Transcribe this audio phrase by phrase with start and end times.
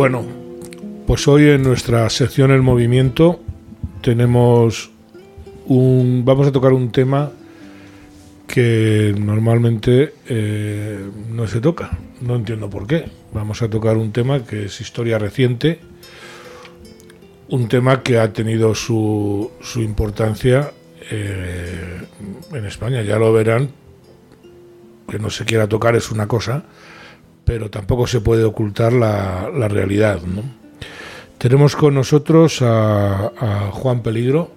[0.00, 0.24] Bueno,
[1.06, 3.38] pues hoy en nuestra sección El Movimiento
[4.00, 4.90] tenemos
[5.66, 6.22] un.
[6.24, 7.30] Vamos a tocar un tema
[8.46, 10.98] que normalmente eh,
[11.28, 11.98] no se toca.
[12.22, 13.10] No entiendo por qué.
[13.34, 15.80] Vamos a tocar un tema que es historia reciente,
[17.50, 20.72] un tema que ha tenido su, su importancia
[21.10, 22.00] eh,
[22.54, 23.02] en España.
[23.02, 23.68] Ya lo verán,
[25.06, 26.64] que no se quiera tocar es una cosa,
[27.50, 30.22] pero tampoco se puede ocultar la, la realidad.
[30.22, 30.40] ¿no?
[31.36, 34.52] Tenemos con nosotros a, Juan Peligro.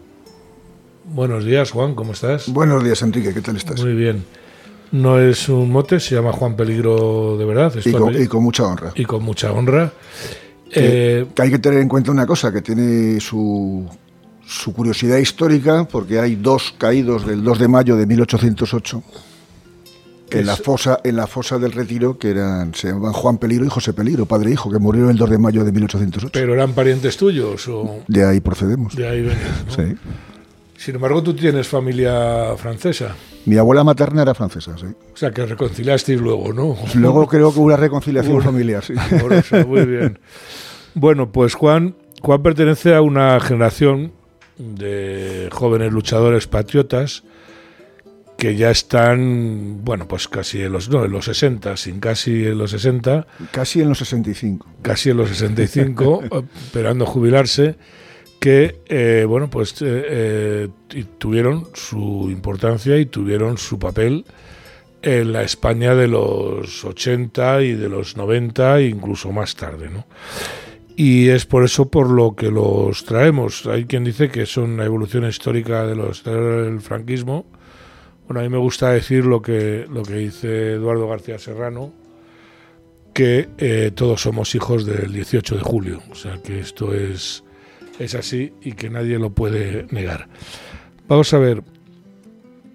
[1.05, 2.49] Buenos días, Juan, ¿cómo estás?
[2.49, 3.81] Buenos días, Enrique, ¿qué tal estás?
[3.81, 4.23] Muy bien.
[4.91, 7.73] No es un mote, se llama Juan Peligro de verdad.
[7.83, 8.91] Y con, y con, mucha honra.
[8.93, 9.91] Y con mucha honra.
[10.71, 13.89] Que, eh, que hay que tener en cuenta una cosa, que tiene su,
[14.45, 19.03] su curiosidad histórica, porque hay dos caídos del 2 de mayo de 1808
[20.31, 23.69] en la fosa en la fosa del Retiro que eran se llamaban Juan Peligro y
[23.69, 26.29] José Peligro, padre e hijo, que murieron el 2 de mayo de 1808.
[26.33, 28.95] Pero eran parientes tuyos o de ahí procedemos.
[28.95, 29.73] De ahí venimos, ¿no?
[29.75, 29.95] Sí.
[30.77, 33.15] Sin embargo, tú tienes familia francesa.
[33.45, 34.87] Mi abuela materna era francesa, sí.
[35.13, 36.75] O sea, que reconciliasteis luego, ¿no?
[36.95, 38.93] Luego creo que hubo una reconciliación familiar, sí.
[39.67, 40.19] Muy bien.
[40.93, 44.11] Bueno, pues Juan, Juan pertenece a una generación
[44.57, 47.23] de jóvenes luchadores patriotas
[48.43, 52.57] que ya están, bueno, pues casi en los, no, en los 60, sin casi en
[52.57, 53.25] los 60.
[53.51, 54.67] Casi en los 65.
[54.81, 56.23] Casi en los 65,
[56.65, 57.77] esperando jubilarse,
[58.41, 64.25] que, eh, bueno, pues eh, eh, tuvieron su importancia y tuvieron su papel
[65.01, 70.05] en la España de los 80 y de los 90, incluso más tarde, ¿no?
[70.97, 73.67] Y es por eso por lo que los traemos.
[73.67, 77.45] Hay quien dice que son la evolución histórica de los, del franquismo,
[78.27, 81.93] bueno, a mí me gusta decir lo que, lo que dice Eduardo García Serrano,
[83.13, 87.43] que eh, todos somos hijos del 18 de julio, o sea que esto es,
[87.99, 90.27] es así y que nadie lo puede negar.
[91.07, 91.63] Vamos a ver,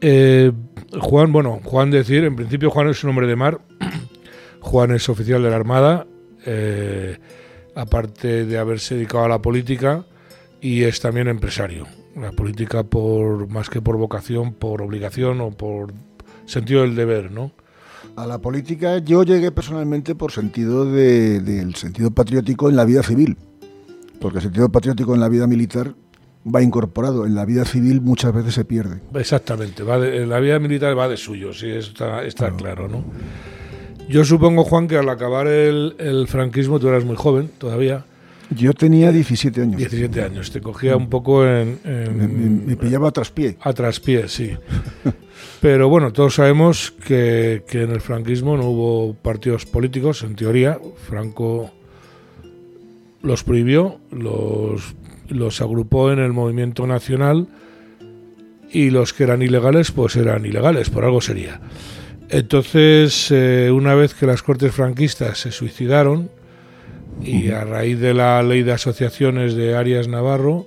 [0.01, 0.53] eh,
[1.01, 3.61] Juan, bueno, Juan decir, en principio Juan es un hombre de mar,
[4.61, 6.07] Juan es oficial de la Armada,
[6.45, 7.19] eh,
[7.75, 10.05] aparte de haberse dedicado a la política,
[10.61, 11.87] y es también empresario
[12.23, 15.93] la política por más que por vocación, por obligación o por
[16.47, 17.53] sentido del deber, ¿no?
[18.17, 23.37] A la política yo llegué personalmente por sentido del sentido patriótico en la vida civil,
[24.21, 25.95] porque el sentido patriótico en la vida militar
[26.45, 29.01] va incorporado, en la vida civil muchas veces se pierde.
[29.15, 33.05] Exactamente, va en la vida militar va de suyo, sí, está, está claro, ¿no?
[34.09, 38.05] Yo supongo, Juan, que al acabar el, el franquismo, tú eras muy joven todavía,
[38.51, 39.79] yo tenía 17 años.
[39.79, 41.79] 17 años, te cogía un poco en...
[42.67, 43.57] me, pillaba a traspié.
[43.61, 44.53] A traspié, sí.
[45.61, 50.79] Pero bueno, todos sabemos que, que, en el franquismo no hubo partidos políticos, en teoría.
[51.09, 51.73] Franco
[53.23, 54.95] los prohibió, los,
[55.29, 57.49] los agrupó en el movimiento nacional
[58.71, 61.61] y los que eran ilegales, pues eran ilegales, por algo sería.
[62.29, 66.31] Entonces, eh, una vez que las cortes franquistas se suicidaron,
[67.23, 70.67] y a raíz de la ley de asociaciones de Arias Navarro,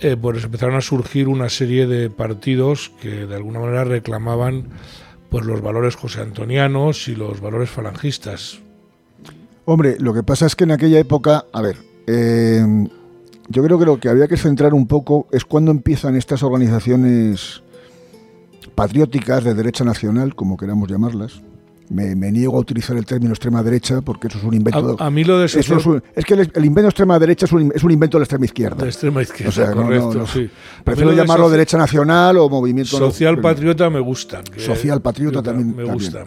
[0.00, 4.68] eh, pues empezaron a surgir una serie de partidos que de alguna manera reclamaban
[5.28, 8.60] pues los valores josé antonianos y los valores falangistas.
[9.64, 12.64] Hombre, lo que pasa es que en aquella época, a ver, eh,
[13.48, 17.62] yo creo que lo que había que centrar un poco es cuando empiezan estas organizaciones
[18.74, 21.42] patrióticas de derecha nacional, como queramos llamarlas,
[21.90, 24.96] me, niego a utilizar el término extrema derecha porque eso es un invento.
[24.98, 27.90] A, mí lo de eso, es, que el, invento extrema derecha es un, es un,
[27.90, 28.82] invento de la extrema izquierda.
[28.82, 30.50] De extrema izquierda, correcto, sí.
[30.84, 32.96] Prefiero llamarlo derecha nacional o movimiento.
[32.98, 34.42] Social patriota me gusta.
[34.56, 35.74] social patriota también.
[35.74, 36.24] Me gusta.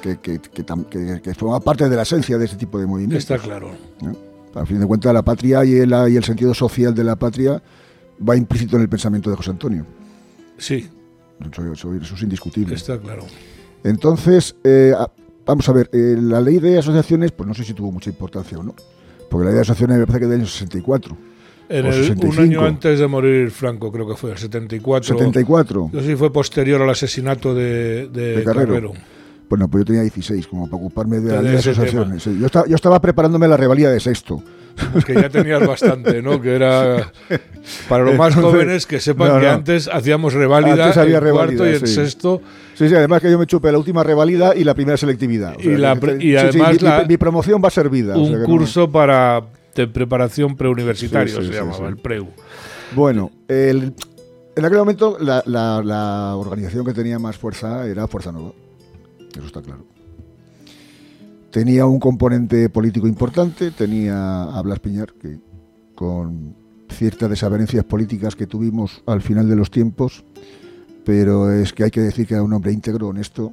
[0.00, 3.18] Que, que, que, forma parte de la esencia de ese tipo de movimientos.
[3.18, 3.70] Está claro.
[4.54, 7.60] A fin de cuentas, la patria y el, y el sentido social de la patria
[8.26, 9.86] va implícito en el pensamiento de José Antonio.
[10.58, 10.88] Sí.
[11.50, 12.74] Eso, eso es indiscutible.
[12.74, 13.24] Está claro.
[13.84, 14.94] Entonces, eh,
[15.44, 18.58] vamos a ver, eh, la ley de asociaciones, pues no sé si tuvo mucha importancia
[18.58, 18.74] o no,
[19.30, 21.16] porque la ley de asociaciones me parece que es del año 64.
[21.68, 25.16] En el, un año antes de morir Franco, creo que fue, el 74.
[25.16, 25.90] 74.
[25.92, 28.92] No sé si fue posterior al asesinato de, de, Carrero.
[29.48, 32.24] Bueno, pues yo tenía 16, como para ocuparme de, la ley de asociaciones.
[32.24, 34.42] Yo, estaba, yo estaba preparándome la revalía de sexto.
[35.06, 36.40] que ya tenías bastante, ¿no?
[36.40, 37.12] Que era
[37.88, 41.86] para los más jóvenes que sepan que antes hacíamos revalida antes había cuarto y el
[41.86, 42.40] sexto.
[42.74, 45.56] Sí, sí, además que yo me chupé la última revalida y la primera selectividad.
[45.58, 48.16] y, además mi, promoción va servida.
[48.16, 49.42] Un curso para
[49.74, 52.28] de preparación preuniversitario se llamaba, el PREU.
[52.94, 53.94] Bueno, en
[54.56, 58.52] aquel momento la, la organización que tenía más fuerza era Fuerza Nueva.
[59.34, 59.84] Eso está claro.
[61.50, 65.38] tenía un componente político importante, tenía a Blas Piñar, que
[65.94, 66.56] con
[66.90, 70.24] ciertas desavenencias políticas que tuvimos al final de los tiempos,
[71.04, 73.52] pero es que hay que decir que era un hombre íntegro, honesto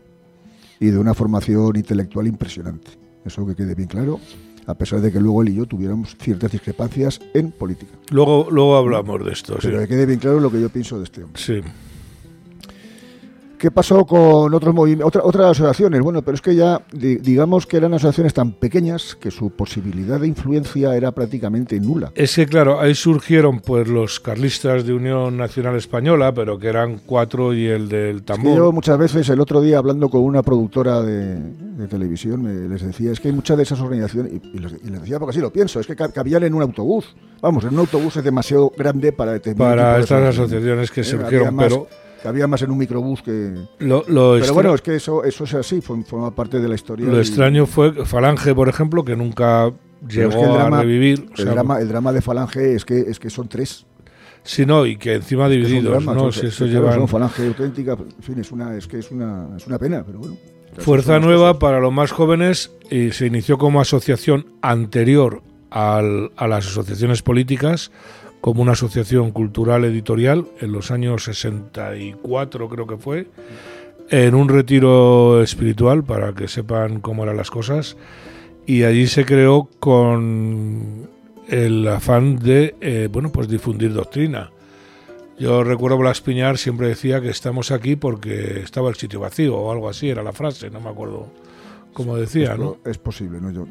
[0.80, 2.90] y de una formación intelectual impresionante.
[3.24, 4.20] Eso que quede bien claro,
[4.66, 7.94] a pesar de que luego él y yo tuviéramos ciertas discrepancias en política.
[8.10, 9.58] Luego, luego hablamos de esto.
[9.62, 11.40] Pero que quede bien claro lo que yo pienso de este hombre.
[11.40, 11.62] Sí.
[13.62, 16.02] ¿Qué pasó con otros movimientos, otras asociaciones?
[16.02, 20.26] Bueno, pero es que ya digamos que eran asociaciones tan pequeñas que su posibilidad de
[20.26, 22.12] influencia era prácticamente nula.
[22.16, 27.02] Es que claro, ahí surgieron pues los carlistas de Unión Nacional Española, pero que eran
[27.06, 28.58] cuatro y el del tambor.
[28.58, 31.38] yo muchas veces el otro día hablando con una productora de,
[31.88, 35.34] televisión me, les decía es que hay muchas de esas organizaciones y, les, decía porque
[35.34, 37.16] así lo pienso, es que cabían en un autobús.
[37.40, 41.88] Vamos, en un autobús es demasiado grande para para estas asociaciones que eh, surgieron, pero
[42.22, 43.54] que había más en un microbús que...
[43.80, 47.08] Lo, Pero bueno, es que eso, eso es así, forma parte de la historia.
[47.08, 49.72] Lo extraño fue Falange, por ejemplo, que nunca
[50.08, 51.30] llegó a revivir.
[51.38, 53.86] El, drama, el drama de Falange es que, es que son tres.
[54.44, 56.32] Sí, no, y que encima divididos, ¿no?
[56.32, 56.94] si eso lleva...
[56.94, 60.20] Son Falange auténtica, en fin, es una, es que es una, es una pena, pero
[60.20, 60.38] bueno.
[60.78, 66.68] Fuerza Nueva para los más jóvenes y se inició como asociación anterior al, a las
[66.68, 67.92] asociaciones políticas
[68.42, 73.28] como una asociación cultural editorial en los años 64 creo que fue,
[74.10, 77.96] en un retiro espiritual para que sepan cómo eran las cosas
[78.66, 81.08] y allí se creó con
[81.48, 84.52] el afán de eh, bueno pues difundir doctrina.
[85.40, 89.72] Yo recuerdo Blas Piñar siempre decía que estamos aquí porque estaba el sitio vacío o
[89.72, 91.28] algo así, era la frase, no me acuerdo
[91.94, 92.78] como decía, ¿no?
[92.86, 93.52] Es posible, ¿no?
[93.52, 93.66] Yo,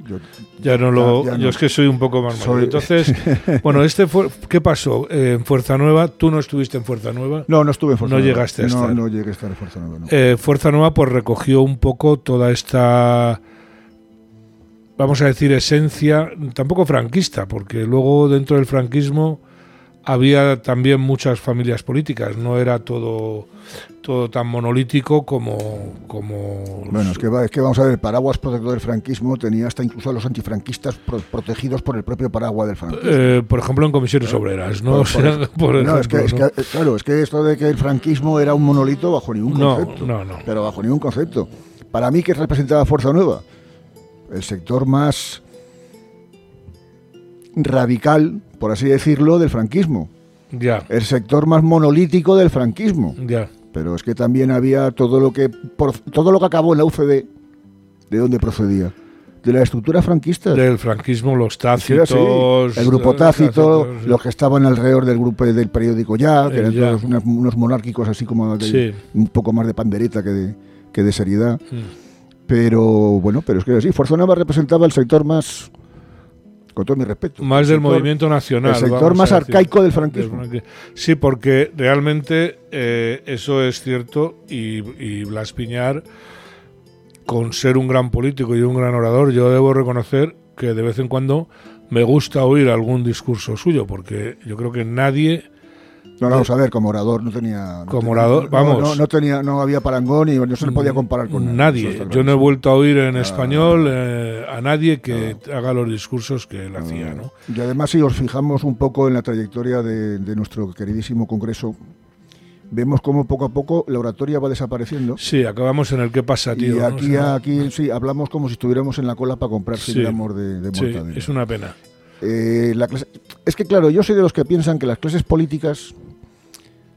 [0.61, 1.37] ya no lo.
[1.37, 2.65] yo es que soy un poco más soy...
[2.65, 3.15] Entonces,
[3.63, 6.09] bueno, este fue, ¿qué pasó en Fuerza Nueva?
[6.09, 7.45] ¿Tú no estuviste en Fuerza Nueva?
[7.49, 8.35] No, no estuve en Fuerza no Nueva.
[8.35, 8.89] Llegaste a estar.
[8.89, 9.99] No, no llegué a estar en Fuerza Nueva.
[10.01, 10.07] No.
[10.11, 13.41] Eh, Fuerza Nueva, pues recogió un poco toda esta.
[14.99, 19.41] Vamos a decir, esencia, tampoco franquista, porque luego dentro del franquismo
[20.05, 23.47] había también muchas familias políticas, no era todo,
[24.01, 25.59] todo tan monolítico como...
[26.07, 29.67] como bueno, es que, es que vamos a ver, el paraguas protector del franquismo tenía
[29.67, 30.99] hasta incluso a los antifranquistas
[31.31, 33.11] protegidos por el propio paraguas del franquismo.
[33.11, 35.03] Eh, por ejemplo, en comisiones obreras, ¿no?
[35.57, 36.25] no, es que,
[36.73, 40.07] claro, es que esto de que el franquismo era un monolito bajo ningún concepto.
[40.07, 41.49] No, no, Pero bajo ningún concepto.
[41.91, 43.43] Para mí, que representaba Fuerza Nueva?
[44.33, 45.43] El sector más
[47.57, 50.09] radical, por así decirlo, del franquismo.
[50.53, 50.85] Ya.
[50.89, 53.15] El sector más monolítico del franquismo.
[53.27, 53.49] Ya.
[53.73, 56.85] Pero es que también había todo lo que por, todo lo que acabó en la
[56.85, 57.25] UCD,
[58.11, 58.93] ¿de dónde procedía?
[59.45, 60.53] De la estructura franquista.
[60.53, 62.11] Del franquismo, los tácitos.
[62.77, 67.05] el grupo tácito, los que estaban alrededor del grupo del periódico Ya, que eran todos
[67.05, 68.53] unos, monárquicos así como
[69.15, 70.55] un poco más de pandereta que de,
[70.93, 71.59] que de seriedad.
[72.47, 72.83] Pero
[73.21, 75.71] bueno, pero es que así, Fuerza Nueva representaba el sector más
[76.75, 77.43] con todo mi respeto.
[77.43, 78.75] Más del movimiento nacional.
[78.75, 80.43] El sector más arcaico del franquismo.
[80.95, 86.03] Sí, porque realmente eh, eso es cierto y, Blas Piñar,
[87.27, 90.99] con ser un gran político y un gran orador, yo debo reconocer que de vez
[90.99, 91.49] en cuando
[91.91, 95.51] me gusta oír algún discurso suyo, porque yo creo que nadie
[96.21, 97.85] no, vamos a ver, como orador no tenía.
[97.87, 98.99] como orador, vamos.
[98.99, 102.07] No, tenía, no había parangón y no se le podía comparar con nadie.
[102.11, 106.47] Yo no he vuelto a oír en español eh, a nadie que haga los discursos
[106.47, 107.33] que él hacía, ¿no?
[107.55, 111.75] Y además, si os fijamos un poco en la trayectoria de, nuestro queridísimo Congreso,
[112.71, 115.17] vemos cómo poco a poco la oratoria va desapareciendo.
[115.17, 116.77] Sí, acabamos en el qué pasa, tío.
[116.77, 120.35] Y aquí, aquí sí, hablamos como si estuviéramos en la cola para comprar sí, amor
[120.35, 121.75] de, de sí, es una pena.
[122.23, 122.87] Eh, la
[123.47, 125.95] es que, claro, yo soy de los que piensan que las clases políticas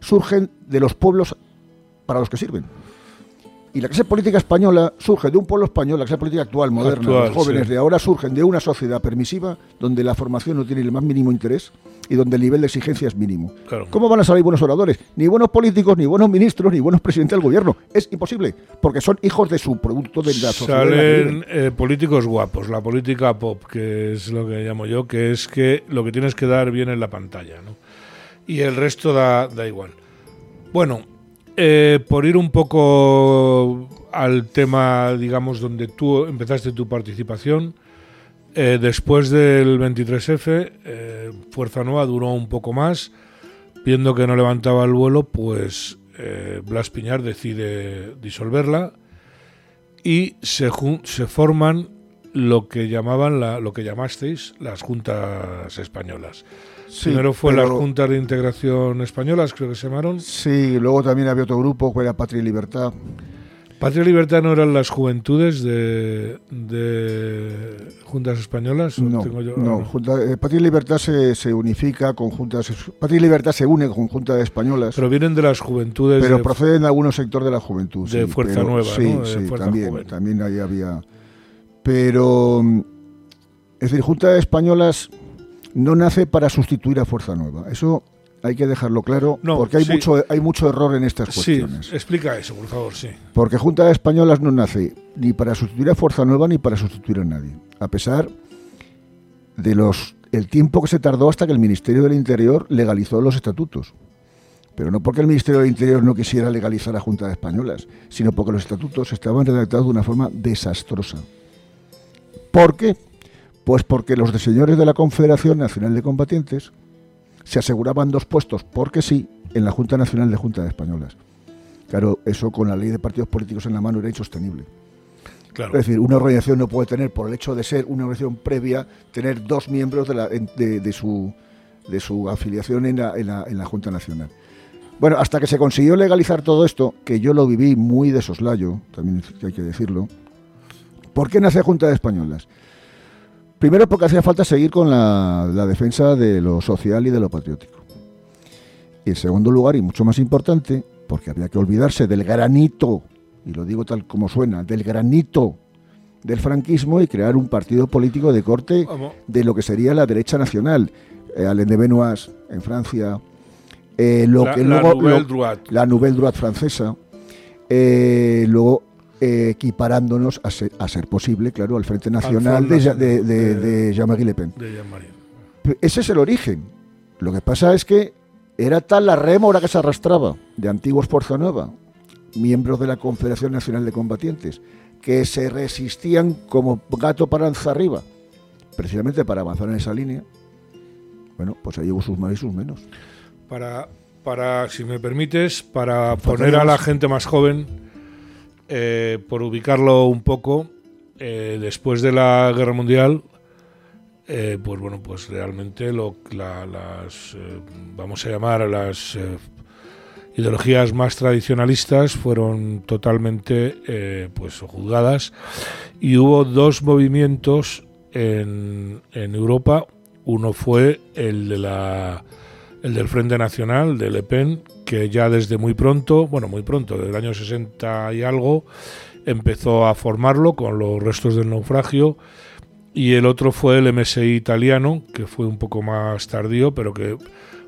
[0.03, 1.35] surgen de los pueblos
[2.05, 2.65] para los que sirven.
[3.75, 7.09] Y la clase política española surge de un pueblo español, la clase política actual, moderna,
[7.09, 10.91] los jóvenes de ahora surgen de una sociedad permisiva donde la formación no tiene el
[10.91, 11.71] más mínimo interés
[12.07, 13.51] y donde el nivel de exigencia es mínimo.
[13.89, 14.99] ¿Cómo van a salir buenos oradores?
[15.15, 17.75] Ni buenos políticos, ni buenos ministros, ni buenos presidentes del gobierno.
[17.91, 20.83] Es imposible, porque son hijos de su producto de la sociedad.
[20.83, 25.47] Salen eh, políticos guapos, la política pop, que es lo que llamo yo, que es
[25.47, 27.75] que lo que tienes que dar bien en la pantalla, ¿no?
[28.47, 29.91] Y el resto da, da igual.
[30.73, 31.05] Bueno,
[31.55, 37.75] eh, por ir un poco al tema, digamos, donde tú empezaste tu participación,
[38.55, 43.11] eh, después del 23F, eh, Fuerza Nueva duró un poco más.
[43.85, 45.97] Viendo que no levantaba el vuelo, pues
[46.63, 48.93] Blas Piñar decide disolverla
[50.05, 50.69] y se,
[51.03, 51.89] se forman
[52.33, 56.45] lo que llamaban la, lo que llamasteis las juntas españolas.
[57.01, 60.19] Primero fue la Junta de Integración Españolas, creo que se llamaron.
[60.19, 62.93] Sí, luego también había otro grupo que era Patria y Libertad.
[63.83, 68.97] ¿Patria y Libertad no eran las juventudes de, de juntas españolas?
[68.97, 69.25] No,
[69.57, 69.81] no,
[70.21, 72.71] eh, Patria y Libertad se, se, unifica con juntas.
[72.97, 74.95] Patria y Libertad se une con juntas españoles.
[74.95, 76.23] Pero vienen de las juventudes.
[76.23, 78.09] Pero proceden de algunos sectores de la juventud.
[78.09, 81.01] De Fuerza Nueva, sí, sí, también, también ahí había.
[81.83, 82.61] Pero,
[83.81, 85.09] es decir, juntas españolas
[85.73, 87.65] no nace para sustituir a Fuerza Nueva.
[87.69, 88.03] Eso
[88.43, 91.87] hay que dejarlo claro, porque hay, mucho, hay mucho error en estas cuestiones.
[91.87, 93.07] Sí, explica eso, por favor, sí.
[93.33, 97.19] Porque Junta de Españolas no nace ni para sustituir a Fuerza Nueva ni para sustituir
[97.19, 97.55] a nadie.
[97.79, 98.29] A pesar
[99.55, 103.35] de los el tiempo que se tardó hasta que el Ministerio del Interior legalizó los
[103.35, 103.93] estatutos.
[104.75, 108.31] Pero no porque el Ministerio del Interior no quisiera legalizar a Junta de Españolas, sino
[108.31, 111.19] porque los estatutos estaban redactados de una forma desastrosa.
[112.51, 112.97] ¿Por qué?
[113.63, 116.71] Pues porque los señores de la Confederación Nacional de Combatientes
[117.43, 121.15] se aseguraban dos puestos, porque sí, en la Junta Nacional de Juntas Españolas.
[121.89, 124.63] Claro, eso con la ley de partidos políticos en la mano era insostenible.
[125.55, 128.87] Es decir, una organización no puede tener, por el hecho de ser una organización previa,
[129.11, 131.31] tener dos miembros de, su,
[131.87, 134.29] de su afiliación en la, en, la, en la Junta Nacional.
[134.99, 138.79] Bueno, hasta que se consiguió legalizar todo esto, que yo lo viví muy de soslayo,
[138.95, 140.07] también hay que decirlo.
[141.13, 142.47] ¿Por qué nace Junta de Españolas?
[143.63, 147.79] Primero porque hacía falta seguir con la, defensa de lo social y de lo patriótico.
[149.05, 153.03] Y en segundo lugar, y mucho más importante, porque había que olvidarse del granito,
[153.45, 155.55] y lo digo tal como suena, del granito
[156.23, 158.85] del franquismo y crear un partido político de corte
[159.27, 160.91] de lo que sería la derecha nacional.
[161.33, 163.17] Eh, Alain de Benoist en Francia,
[163.97, 165.71] eh, lo la, que la luego, Nouvelle Droite.
[165.71, 166.97] la Nouvelle Droite francesa,
[167.69, 168.83] eh, luego
[169.23, 173.93] eh, equiparándonos a ser, a ser, posible, claro, al Frente Nacional de, de, de, de
[173.93, 174.53] Jean-Marie Le Pen.
[175.79, 176.65] Ese es el origen.
[177.19, 178.13] Lo que pasa es que
[178.57, 181.71] era tal la rémora que se arrastraba de antiguos Fuerza Nueva,
[182.35, 184.61] miembros de la Confederación Nacional de Combatientes,
[185.01, 188.01] que se resistían como gato para lanzar arriba,
[188.75, 190.21] precisamente para avanzar en esa línea.
[191.37, 192.81] Bueno, pues ahí hubo sus más y sus menos.
[193.47, 193.87] Para,
[194.21, 197.83] para si me permites, para poner a la gente más joven
[198.67, 200.67] eh, por ubicarlo un poco,
[201.19, 203.23] eh, después de la Guerra Mundial,
[204.27, 207.35] eh, pues bueno, pues realmente lo, la, las,
[207.95, 209.17] vamos a llamar las
[210.35, 215.33] ideologías más tradicionalistas fueron totalmente pues juzgadas
[215.99, 219.85] y hubo dos movimientos en, en Europa.
[220.25, 222.23] Uno fue el de la
[222.83, 226.97] el del Frente Nacional de Le Pen, que ya desde muy pronto, bueno, muy pronto,
[226.97, 228.65] desde el año 60 y algo,
[229.25, 232.17] empezó a formarlo con los restos del naufragio.
[232.93, 237.17] Y el otro fue el MSI italiano, que fue un poco más tardío, pero que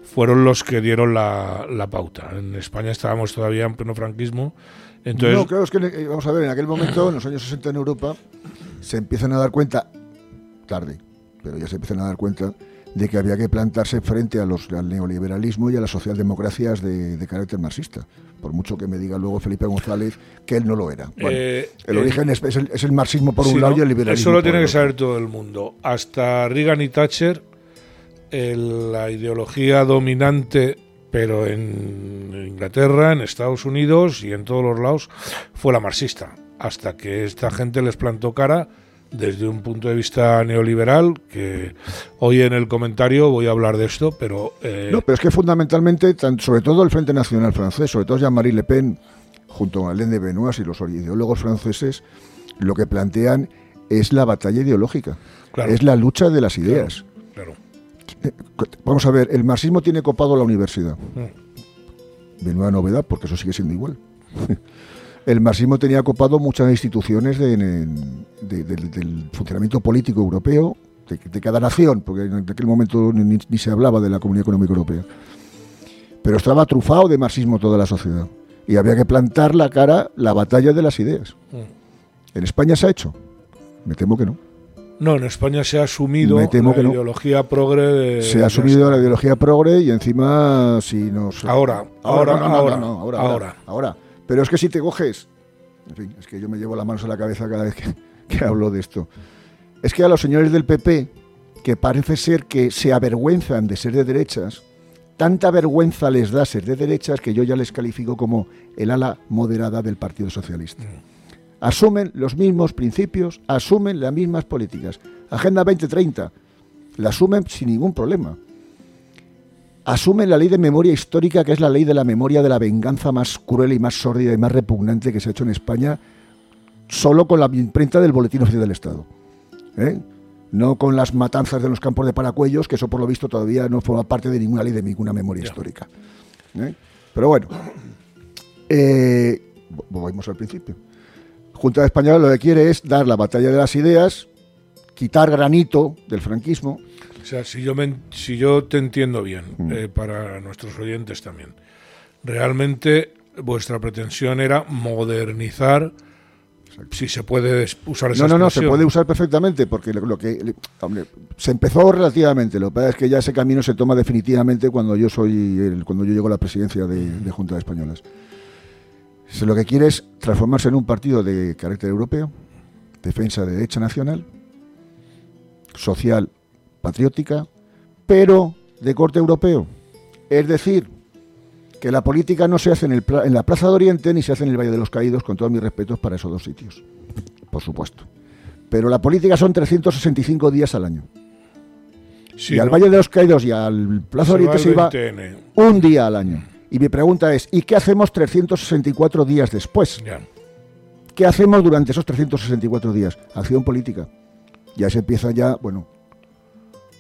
[0.04, 2.32] fueron los que dieron la, pauta.
[2.38, 4.54] En España estábamos todavía en pleno franquismo.
[5.04, 7.42] Entonces, no, claro, es que, eh, vamos a ver, en aquel momento, en los años
[7.44, 8.16] 60 en Europa,
[8.82, 9.90] se empiezan a dar cuenta,
[10.68, 11.00] tarde,
[11.42, 12.54] pero ya se empiezan a dar cuenta
[12.96, 17.18] de que había que plantarse frente a los, al neoliberalismo y a las socialdemocracias de,
[17.18, 18.08] de, carácter marxista.
[18.42, 21.12] Por mucho que me diga luego Felipe González que él no lo era.
[21.18, 23.80] Bueno, eh, el origen eh, es, es, el, es, el, marxismo por un lado no,
[23.80, 24.22] y el liberalismo.
[24.22, 25.76] Eso lo por tiene que saber todo el mundo.
[25.84, 27.44] Hasta Reagan y Thatcher,
[28.32, 30.78] el, la ideología dominante,
[31.12, 35.10] pero en Inglaterra, en Estados Unidos y en todos los lados,
[35.54, 36.36] fue la marxista.
[36.60, 38.70] Hasta que esta gente les plantó cara
[39.18, 41.76] desde un punto de vista neoliberal, que
[42.20, 44.54] hoy en el comentario voy a hablar de esto, pero...
[44.62, 44.90] Eh...
[44.92, 48.64] No, pero es que fundamentalmente, sobre todo el Frente Nacional francés, sobre todo Jean-Marie Le
[48.64, 49.00] Pen,
[49.48, 52.04] junto a Alain de Benoist y los ideólogos franceses,
[52.60, 53.50] lo que plantean
[53.90, 55.18] es la batalla ideológica,
[55.52, 55.72] claro.
[55.72, 57.06] es la lucha de las ideas.
[57.34, 57.54] Claro,
[58.22, 58.72] claro.
[58.84, 60.98] Vamos a ver, el marxismo tiene copado la universidad.
[60.98, 62.44] Mm.
[62.44, 63.98] De nueva novedad, porque eso sigue siendo igual.
[65.26, 70.78] el marxismo tenía copado muchas instituciones de, de, de, del funcionamiento político europeo,
[71.10, 74.74] de, cada nación, porque en aquel momento ni, ni, se hablaba de la Comunidad Económica
[74.74, 75.04] Europea.
[76.22, 78.28] Pero estaba trufado de marxismo toda la sociedad.
[78.68, 81.36] Y había que plantar la cara, la batalla de las ideas.
[82.34, 83.14] ¿En España se ha hecho?
[83.86, 84.36] Me temo que no.
[85.00, 86.72] No, en España se ha asumido la no.
[86.72, 87.84] ideología progre.
[87.84, 91.46] De, se ha asumido la ideología progre y encima si nos...
[91.46, 93.56] Ahora, ahora, ahora, ahora, ahora, ahora.
[93.68, 93.96] ahora.
[94.28, 95.28] Pero es que si te coges,
[95.90, 97.96] en fin, es que yo me llevo las manos a la cabeza cada vez que,
[98.28, 99.08] que, hablo de esto.
[99.84, 101.12] Es que a los señores del PP,
[101.64, 104.64] que parece ser que se avergüenzan de ser de derechas,
[105.18, 109.18] tanta vergüenza les da ser de derechas que yo ya les califico como el ala
[109.30, 110.84] moderada del Partido Socialista.
[111.60, 115.00] Asumen los mismos principios, asumen las mismas políticas.
[115.30, 116.32] Agenda 2030,
[116.98, 118.38] la asumen sin ningún problema.
[119.86, 122.60] Asumen la ley de memoria histórica, que es la ley de la memoria de la
[122.60, 126.00] venganza más cruel y más sórdida y más repugnante que se ha hecho en España,
[126.88, 129.06] solo con la imprenta del Boletín Oficial del Estado.
[129.78, 130.00] ¿eh?
[130.52, 133.70] No con las matanzas de los campos de Paracuellos, que eso por lo visto todavía
[133.70, 135.88] no forma parte de ninguna ley de ninguna memoria histórica.
[136.56, 136.74] ¿eh?
[137.14, 137.48] Pero bueno,
[138.68, 139.54] eh,
[139.90, 140.76] volvemos al principio.
[141.54, 144.28] Junta de Española lo que quiere es dar la batalla de las ideas,
[144.96, 146.80] quitar granito del franquismo.
[147.26, 147.74] O sea, si yo,
[148.12, 149.72] si yo te entiendo bien, mm.
[149.72, 151.56] eh, para nuestros oyentes también,
[152.24, 155.92] realmente vuestra pretensión era modernizar
[156.92, 160.54] si se puede usar esa No, no, no, se puede usar perfectamente, porque lo, que
[161.36, 164.96] se empezó relativamente, lo que pasa es que ya ese camino se toma definitivamente cuando
[164.96, 168.04] yo soy el, cuando yo llego a la presidencia de, de Junta de Españolas.
[169.42, 172.32] Lo que quiere es transformarse en un partido de carácter europeo,
[173.02, 174.24] defensa de derecha nacional,
[175.74, 176.30] social,
[176.86, 177.48] patriótica,
[178.06, 179.66] pero de corte europeo.
[180.30, 180.88] Es decir,
[181.82, 184.34] que la política no se hace en, el, en la Plaza de Oriente ni se
[184.34, 186.84] hace en el Valle de los Caídos, con todos mis respetos para esos dos sitios,
[187.50, 188.04] por supuesto.
[188.70, 191.04] Pero la política son 365 días al año.
[192.38, 194.90] y al Valle de los Caídos y al Plaza de Oriente se iba
[195.56, 196.44] un día al año.
[196.70, 200.04] Y mi pregunta es, ¿y qué hacemos 364 días después?
[201.16, 203.18] ¿Qué hacemos durante esos 364 días?
[203.34, 204.08] Acción política.
[204.76, 205.88] Ya se empieza ya, bueno,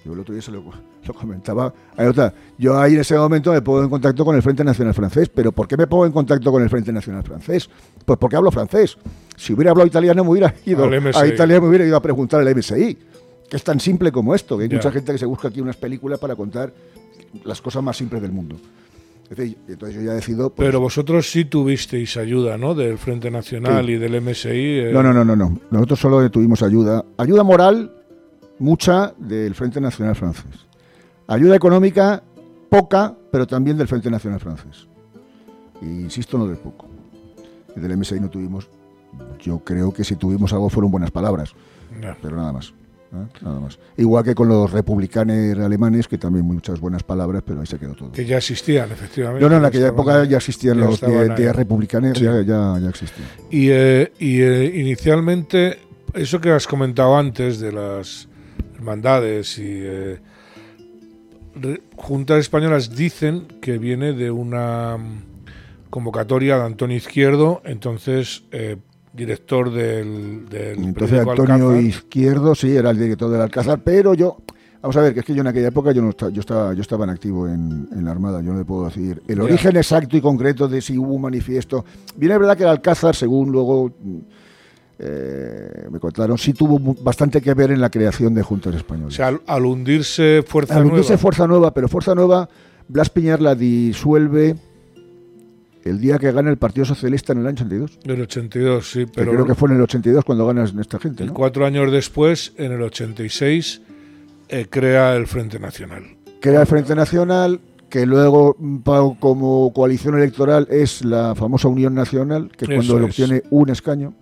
[0.05, 0.63] yo el otro día se lo,
[1.19, 1.73] comentaba.
[1.97, 5.29] otra, yo ahí en ese momento me pongo en contacto con el Frente Nacional Francés,
[5.33, 7.69] pero ¿por qué me pongo en contacto con el Frente Nacional Francés?
[8.05, 8.97] Pues porque hablo francés.
[9.35, 12.55] Si hubiera hablado italiano me hubiera ido a Italia me hubiera ido a preguntar al
[12.55, 12.97] MSI,
[13.49, 15.75] que es tan simple como esto, que hay mucha gente que se busca aquí unas
[15.75, 16.71] películas para contar
[17.43, 18.57] las cosas más simples del mundo
[19.29, 20.49] entonces yo ya decido.
[20.49, 22.75] Pues Pero vosotros sí tuvisteis ayuda, ¿no?
[22.75, 24.49] Del Frente Nacional y del MSI.
[24.49, 24.89] Eh.
[24.93, 25.59] No, no, no, no, no.
[25.71, 27.03] Nosotros solo tuvimos ayuda.
[27.17, 27.91] Ayuda moral,
[28.59, 30.65] mucha del Frente Nacional Francés.
[31.27, 32.23] Ayuda económica,
[32.69, 34.87] poca, pero también del Frente Nacional Francés.
[35.81, 36.87] Y, insisto, no de poco.
[37.75, 38.69] Del MSI no tuvimos.
[39.39, 41.53] Yo creo que si tuvimos algo fueron buenas palabras.
[42.21, 42.73] Pero nada más.
[43.15, 43.39] ¿eh?
[43.41, 43.79] nada más.
[43.97, 47.93] Igual que con los republicanos alemanes, que también muchas buenas palabras, pero ahí se quedó
[47.93, 48.11] todo.
[48.11, 49.43] Que ya existían, efectivamente.
[49.43, 53.27] No, no, en aquella época ya existían los días republicanos, ya, ya, existían.
[53.49, 55.79] Y, eh, y eh, inicialmente,
[56.13, 58.27] eso que has comentado antes de las
[58.75, 59.83] hermandades y
[61.95, 64.97] juntas españolas dicen que viene de una
[65.89, 68.43] convocatoria de Antonio Izquierdo, entonces
[69.15, 74.37] director del, del Entonces Antonio Izquierdo, sí, era el director del Alcázar, pero yo,
[74.81, 76.73] vamos a ver, que es que yo en aquella época yo no estaba, yo estaba,
[76.73, 80.17] yo estaba en activo en, la Armada, yo no le puedo decir el origen exacto
[80.17, 81.85] y concreto de si hubo un manifiesto.
[82.17, 83.93] Bien es verdad que el Alcázar, según luego
[84.97, 89.13] eh, me contaron, sí tuvo bastante que ver en la creación de Juntas Españolas.
[89.13, 90.87] O sea, al, hundirse Fuerza Nueva.
[90.87, 92.49] Al hundirse Fuerza Nueva, pero Fuerza Nueva,
[92.87, 94.55] Blas Piñar la disuelve
[95.83, 97.99] el día que gana el Partido Socialista en el año 82.
[98.05, 99.31] El 82, sí, pero...
[99.33, 101.33] creo que fue en el 82 cuando gana esta gente, ¿no?
[101.33, 103.81] Cuatro años después, en el 86,
[104.49, 106.03] eh, crea el Frente Nacional.
[106.39, 108.79] Crea el Frente Nacional, que luego mm,
[109.19, 114.13] como coalición electoral es la famosa Unión Nacional, que es cuando obtiene un escaño.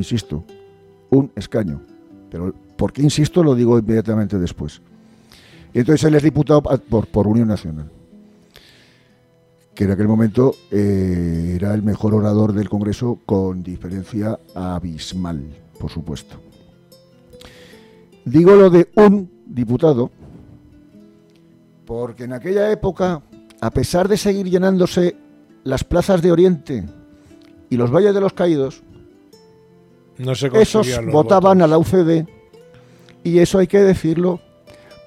[0.00, 0.44] Insisto,
[1.10, 1.82] un escaño.
[2.30, 3.44] Pero ¿por qué insisto?
[3.44, 4.80] Lo digo inmediatamente después.
[5.74, 7.90] Y entonces él es diputado por, por Unión Nacional
[9.80, 15.42] que en aquel momento eh, era el mejor orador del Congreso con diferencia abismal,
[15.78, 16.36] por supuesto.
[18.26, 20.10] Digo lo de un diputado
[21.86, 23.22] porque en aquella época,
[23.58, 25.16] a pesar de seguir llenándose
[25.64, 26.84] las plazas de Oriente
[27.70, 28.82] y los valles de los caídos,
[30.54, 32.26] esos votaban a la UCD
[33.24, 34.40] y eso hay que decirlo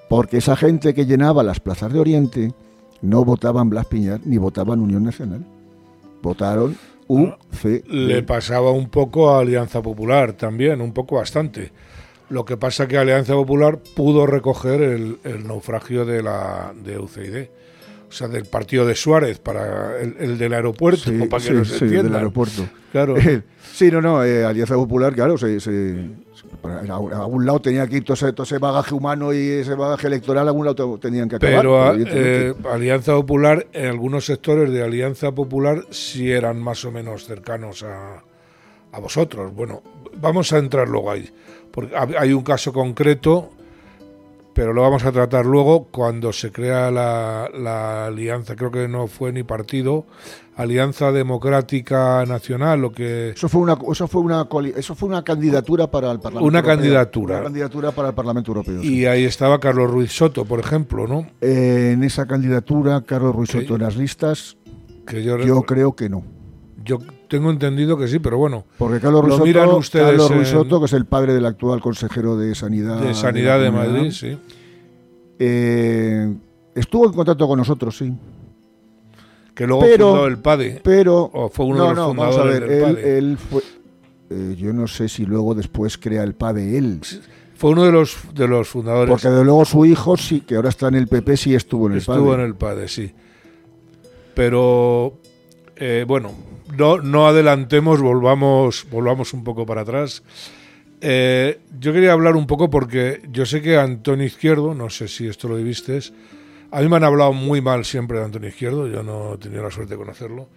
[0.10, 2.54] porque esa gente que llenaba las plazas de Oriente
[3.02, 5.46] no votaban Blas Piñar ni votaban Unión Nacional.
[6.22, 7.86] Votaron UCD.
[7.88, 11.72] Le pasaba un poco a Alianza Popular también, un poco bastante.
[12.30, 17.48] Lo que pasa que Alianza Popular pudo recoger el, naufragio de la de UCID.
[18.14, 22.14] O sea, del partido de Suárez para el, del aeropuerto, para que sí, sí, del
[22.14, 22.70] aeropuerto.
[22.92, 23.16] Claro.
[23.74, 25.58] sí, no, no, eh, Alianza Popular, claro, se,
[26.64, 30.52] a algún lado tenía que ir todo ese, bagaje humano y ese bagaje electoral, a
[30.52, 31.96] algún lado tenían que acabar.
[31.96, 37.26] Pero, eh, Alianza Popular, en algunos sectores de Alianza Popular sí eran más o menos
[37.26, 38.22] cercanos a,
[38.92, 39.52] a vosotros.
[39.56, 39.82] Bueno,
[40.22, 41.28] vamos a entrar luego ahí,
[41.72, 43.53] porque hay un caso concreto
[44.54, 49.08] pero lo vamos a tratar luego cuando se crea la, la alianza, creo que no
[49.08, 50.06] fue ni partido,
[50.56, 55.88] Alianza Democrática Nacional, lo que Eso fue una eso fue una eso fue una candidatura
[55.90, 56.76] para el Parlamento Una Europeo.
[56.78, 57.36] candidatura.
[57.36, 58.82] Una candidatura para el Parlamento Europeo.
[58.82, 59.00] sí.
[59.00, 61.28] y ahí estaba Carlos Ruiz Soto, por ejemplo, ¿no?
[61.42, 63.50] Eh, en esa candidatura Carlos Ruiz.
[63.50, 64.58] Soto en las listas,
[65.08, 66.24] Que yo, yo creo que no.
[66.86, 70.38] yo tengo entendido que sí, pero bueno, Porque Carlos Lo miran ustedes Carlos en-
[70.80, 74.38] que es el padre del actual consejero de Sanidad de Sanidad de Madrid, sí.
[75.40, 76.34] eh,
[76.76, 78.14] estuvo en contacto con nosotros, sí.
[79.56, 80.82] Que luego Pero- fundó el PADE.
[80.84, 83.18] Pero O fue uno no, de los no, vamos a fundadores ver, del él, PADE.
[83.18, 83.62] él fue
[84.30, 87.02] eh, yo no sé si luego después crea el PADE él.
[87.56, 89.10] Fue uno de los de los fundadores.
[89.12, 91.94] Porque de luego su hijo sí, que ahora está en el PP, sí estuvo en
[91.94, 92.34] el Estuvo PADE.
[92.34, 93.14] en el PADE, sí.
[94.34, 95.20] Pero
[95.76, 96.32] eh, bueno,
[96.78, 100.24] no, no adelantemos, volvamos, volvamos un poco para atrás.
[101.02, 105.28] Eh, yo quería hablar un poco porque yo sé que Antonio Izquierdo, no sé si
[105.28, 106.00] esto lo viviste,
[106.72, 109.64] a mí me han hablado muy mal siempre de Antonio Izquierdo, yo no he tenido
[109.64, 110.48] la suerte de conocerlo.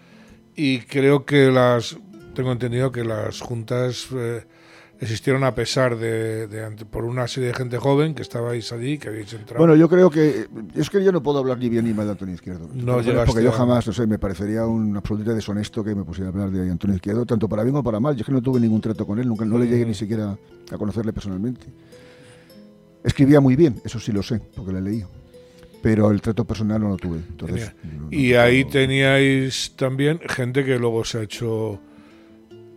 [0.55, 1.97] Y creo que las,
[2.35, 4.45] tengo entendido que las juntas eh,
[5.01, 9.09] existieron a pesar de, de por una serie de gente joven que estabais allí, que
[9.09, 9.59] habéis entrado.
[9.59, 10.47] Bueno, yo creo que.
[10.75, 12.69] Es que yo no puedo hablar ni bien ni mal de Antonio Izquierdo.
[12.75, 16.33] No Porque yo jamás, no sé, me parecería un absolutamente deshonesto que me pusiera a
[16.33, 18.15] hablar de Antonio Izquierdo, tanto para bien como para mal.
[18.17, 20.37] Yo es que no tuve ningún trato con él, nunca, no le llegué ni siquiera
[20.71, 21.67] a conocerle personalmente.
[23.05, 25.05] Escribía muy bien, eso sí lo sé, porque le leí.
[25.83, 27.19] Pero el trato personal no lo tuve.
[27.19, 31.79] Entonces, no- no Y ahí teníais también gente que luego se ha hecho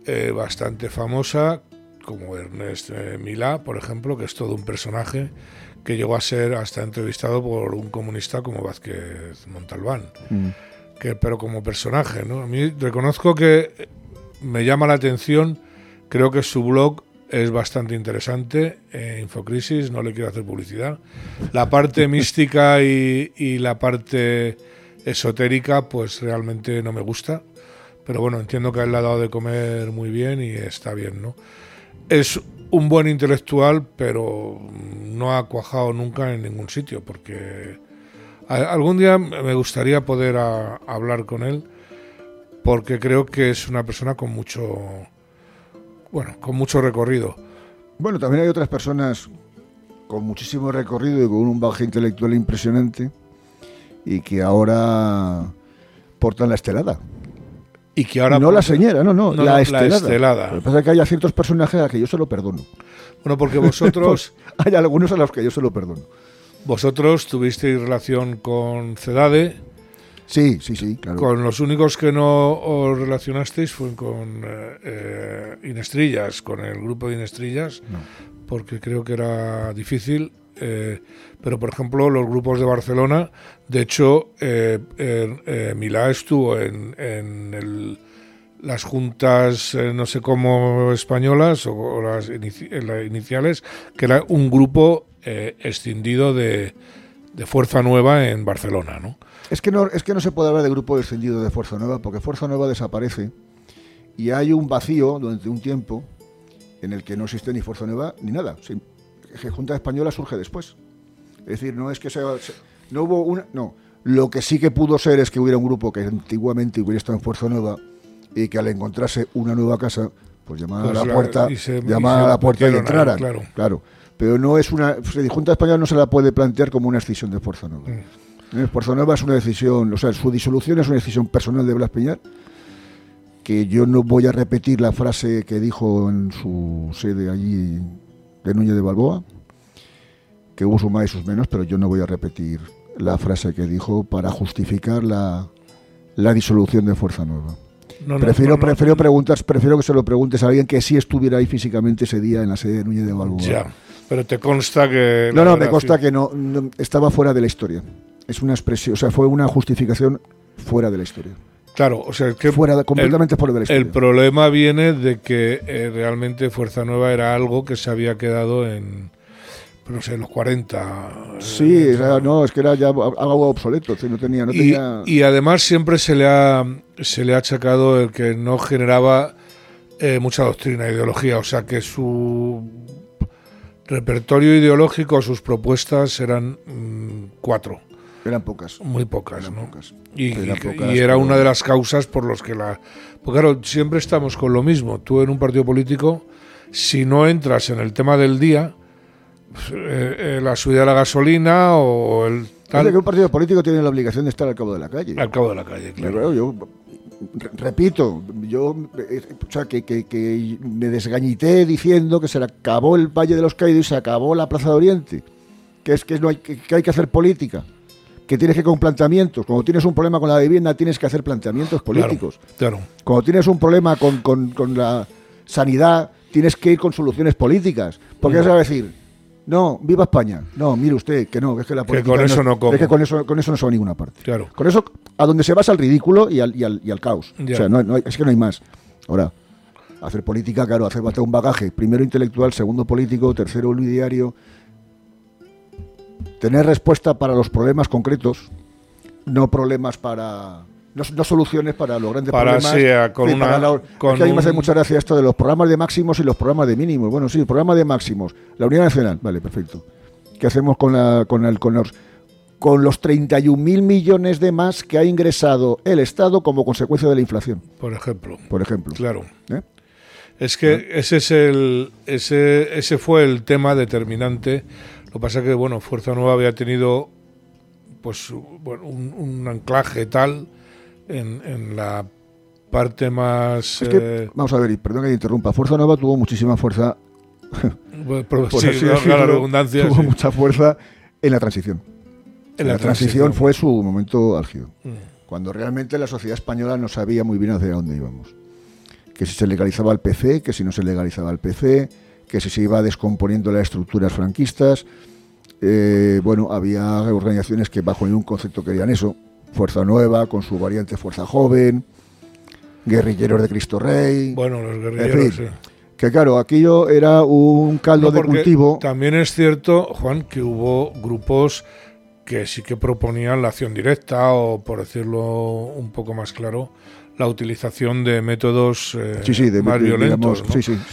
[0.06, 1.62] eh, bastante famosa,
[2.10, 5.30] como Ernest eh, Milá, por ejemplo, que es todo un personaje
[5.84, 10.48] que llegó a ser hasta entrevistado por un comunista como Vázquez Montalbán, Mm.
[11.00, 12.24] que, pero como personaje.
[12.24, 12.42] ¿no?
[12.42, 13.88] A mí reconozco que
[14.42, 15.58] me llama la atención,
[16.08, 20.98] creo que su blog es bastante interesante, eh, Infocrisis, no le quiero hacer publicidad.
[21.52, 24.56] La parte mística y, y la parte
[25.04, 27.42] esotérica, pues realmente no me gusta.
[28.06, 30.94] Pero bueno, entiendo que a él le ha dado de comer muy bien y está
[30.94, 31.36] bien, ¿no?
[32.10, 32.40] Es
[32.72, 34.60] un buen intelectual, pero
[35.04, 37.78] no ha cuajado nunca en ningún sitio, porque
[38.48, 41.62] algún día me gustaría poder hablar con él,
[42.64, 44.76] porque creo que es una persona con mucho,
[46.10, 47.36] bueno, con mucho recorrido.
[48.00, 49.30] Bueno, también hay otras personas
[50.08, 53.08] con muchísimo recorrido y con un bagaje intelectual impresionante
[54.04, 55.44] y que ahora
[56.18, 56.98] portan la estelada.
[57.94, 59.96] Y que ahora no la señora, no, no, No, la, no, la estelada.
[59.96, 60.46] estelada.
[60.52, 62.26] Lo que pasa es que hay a ciertos personajes a los que yo se lo
[62.28, 62.64] perdono.
[63.24, 66.02] Bueno, porque vosotros, Hay algunos a los que yo se lo perdono.
[66.64, 69.56] vosotros tuvisteis relación con Cedade,
[70.26, 71.18] Sí, sí, sí, claro.
[71.18, 77.08] con los únicos que no os relacionasteis fue con eh, eh, Inestrillas, con el grupo
[77.08, 77.98] de Inestrillas, No.
[78.46, 80.30] porque creo que era difícil.
[80.60, 81.02] Eh,
[81.42, 83.30] pero, por ejemplo, los grupos de Barcelona,
[83.68, 87.98] de hecho, eh, eh, eh, Milá estuvo en, en el-
[88.62, 93.64] las juntas, no sé cómo, españolas o, las, las iniciales,
[93.96, 96.74] que era un grupo escindido de,
[97.32, 99.16] de Fuerza Nueva en Barcelona, ¿no?
[99.50, 102.00] Es que no, es que no se puede hablar de grupo descendido de Fuerza Nueva,
[102.02, 103.30] porque Fuerza Nueva desaparece
[104.18, 106.04] y hay un vacío durante un tiempo
[106.82, 108.56] en el que no existe ni Fuerza Nueva ni nada.
[109.50, 110.76] Junta Española surge después.
[111.40, 112.52] Es decir, no es que sea, se-
[112.90, 113.74] no hubo una, no.
[114.04, 117.18] Lo que sí que pudo ser es que hubiera un grupo que antiguamente hubiera estado
[117.18, 117.76] en Fuerza Nueva
[118.34, 120.10] y que al encontrarse una nueva casa,
[120.44, 123.18] pues llamara Pues a la puerta, y se- llamara a la puerta y entraran.
[123.18, 123.42] claro.
[123.54, 123.82] claro.
[124.16, 124.96] Pero no es una,
[125.30, 127.88] Junta Española no se la puede plantear como una escisión de Fuerza Nueva.
[127.88, 128.58] Mm.
[128.58, 131.72] Eh, Fuerza Nueva es una decisión, o sea, su disolución es una decisión personal de
[131.74, 132.20] Blas Peñar,
[133.42, 137.80] que yo no voy a repetir la frase que dijo en su sede allí
[138.44, 139.22] de Núñez de Balboa,
[140.54, 142.60] que hubo sus más y sus menos, pero yo no voy a repetir
[142.98, 145.48] la frase que dijo para justificar la,
[146.16, 147.54] la disolución de Fuerza Nueva.
[148.06, 150.96] No, no, prefiero, no, prefiero preguntas, prefiero que se lo preguntes a alguien que sí
[150.96, 153.40] estuviera ahí físicamente ese día en la sede de Núñez de Balboa.
[153.42, 153.74] Ya,
[154.08, 155.30] pero te consta que...
[155.34, 156.30] No, no, me consta que no-
[156.78, 157.82] estaba fuera de la historia.
[158.26, 160.20] Es una expresión, o sea, fue una justificación
[160.56, 161.32] fuera de la historia.
[161.74, 163.80] Claro, o sea, que fuera de- completamente fuera de la historia.
[163.80, 168.66] el problema viene de que eh, realmente Fuerza Nueva era algo que se había quedado
[168.70, 169.10] en,
[169.84, 171.10] pues no sé, en los 40.
[171.38, 175.02] sí, eh, era- no, es que era ya algo obsoleto, no tenía, no y, tenía
[175.06, 176.64] y además siempre se le ha
[177.00, 179.34] se le ha achacado el que no generaba
[180.00, 182.68] eh, mucha doctrina ideología, o sea que su
[183.86, 187.80] repertorio ideológico, sus propuestas eran mm, cuatro,
[188.24, 188.80] eran pocas.
[188.82, 189.66] muy pocas, Eran ¿no?
[189.66, 189.94] pocas.
[190.14, 192.80] Y, Eran y- pocas, y era pero- una de las causas por los que la...
[193.24, 195.00] Porque claro, siempre estamos con lo mismo.
[195.00, 196.24] Tú en un partido político,
[196.70, 198.74] si no entras en el tema del día,
[199.72, 202.88] eh, eh, la subida de la gasolina o el Tal.
[202.90, 205.14] que un partido político tiene la obligación de estar al cabo de la calle.
[205.18, 206.32] Al cabo de la calle, claro.
[206.32, 206.54] yo
[207.54, 208.76] repito, yo
[209.10, 213.54] eh, o sea, que, que, me desgañité diciendo que se acabó el Valle de los
[213.54, 215.24] Caídos y se acabó la Plaza de Oriente.
[215.82, 217.64] Que es que, no hay, que, hay que hacer política.
[218.30, 219.44] Que tienes que con planteamientos.
[219.44, 222.38] Cuando tienes un problema con la vivienda, tienes que hacer planteamientos políticos.
[222.56, 222.78] Claro.
[223.02, 225.04] Cuando tienes un problema con, con, con la
[225.44, 227.98] sanidad, tienes que ir con soluciones políticas.
[228.20, 228.44] Porque no.
[228.44, 228.94] vas a decir,
[229.46, 230.44] no, viva España.
[230.54, 232.12] No, mire usted, que no, que es que la política.
[232.12, 233.94] Que con eso no, Es que con eso, con eso no se va a ninguna
[233.96, 234.20] parte.
[234.22, 234.46] Claro.
[234.54, 234.84] Con eso,
[235.16, 237.34] a donde se basa el ridículo y al, y al, y al caos.
[237.36, 238.62] O sea, no, no es que no hay más.
[239.08, 239.32] Ahora,
[240.02, 241.72] hacer política, claro, hacer un bagaje.
[241.72, 244.36] Primero intelectual, segundo político, tercero diario.
[246.40, 248.50] Tener respuesta para los problemas concretos,
[249.26, 253.10] no problemas para no, soluciones para los grandes para, problemas.
[253.10, 255.76] con una, es que a mí me hace mucha gracia esto de los programas de
[255.76, 257.10] máximos y los programas de mínimos.
[257.10, 258.34] Bueno, sí, el programa de máximos.
[258.58, 259.84] La Unidad Nacional, vale, perfecto.
[260.38, 261.92] ¿Qué hacemos con, la, con, el, con los
[262.58, 267.20] con los 31.000 millones de más que ha ingresado el Estado como consecuencia de la
[267.22, 267.62] inflación?
[267.80, 268.38] Por ejemplo.
[268.48, 268.92] Por ejemplo.
[268.94, 269.24] Claro.
[269.48, 269.62] ¿Eh?
[270.38, 274.64] Es que ese es el ese ese fue el tema determinante.
[275.10, 277.10] Lo que pasa es que bueno, Fuerza Nueva había tenido
[278.00, 280.46] pues bueno, un, un anclaje tal
[281.08, 282.06] en, la
[282.70, 283.82] parte más...
[283.82, 286.96] Eh, vamos a ver, y perdón que interrumpa, Fuerza Nueva tuvo muchísima fuerza...
[288.60, 289.88] sí, la redundancia.
[289.88, 290.76] Tuvo mucha fuerza
[291.20, 291.82] en la transición.
[292.56, 294.68] En la, transición, fue su momento álgido.
[294.84, 295.26] Mm.
[295.26, 298.34] Cuando realmente la sociedad española no sabía muy bien hacia dónde íbamos.
[299.14, 301.88] Que si se legalizaba el PC, que si no se legalizaba el PC,
[302.30, 304.86] que se iba descomponiendo las estructuras franquistas.
[305.60, 309.16] Eh, bueno, había organizaciones que bajo ningún concepto querían eso.
[309.52, 311.84] Fuerza Nueva, con su variante Fuerza Joven,
[312.86, 314.32] Guerrilleros de Cristo Rey.
[314.34, 315.42] Bueno, los guerrilleros, sí.
[315.96, 318.78] Que claro, aquello era un caldo de cultivo.
[318.80, 321.64] También es cierto, Juan, que hubo grupos
[322.24, 326.70] que sí que proponían la acción directa o, por decirlo un poco más claro,
[327.18, 330.42] la utilización de métodos eh, más violentos.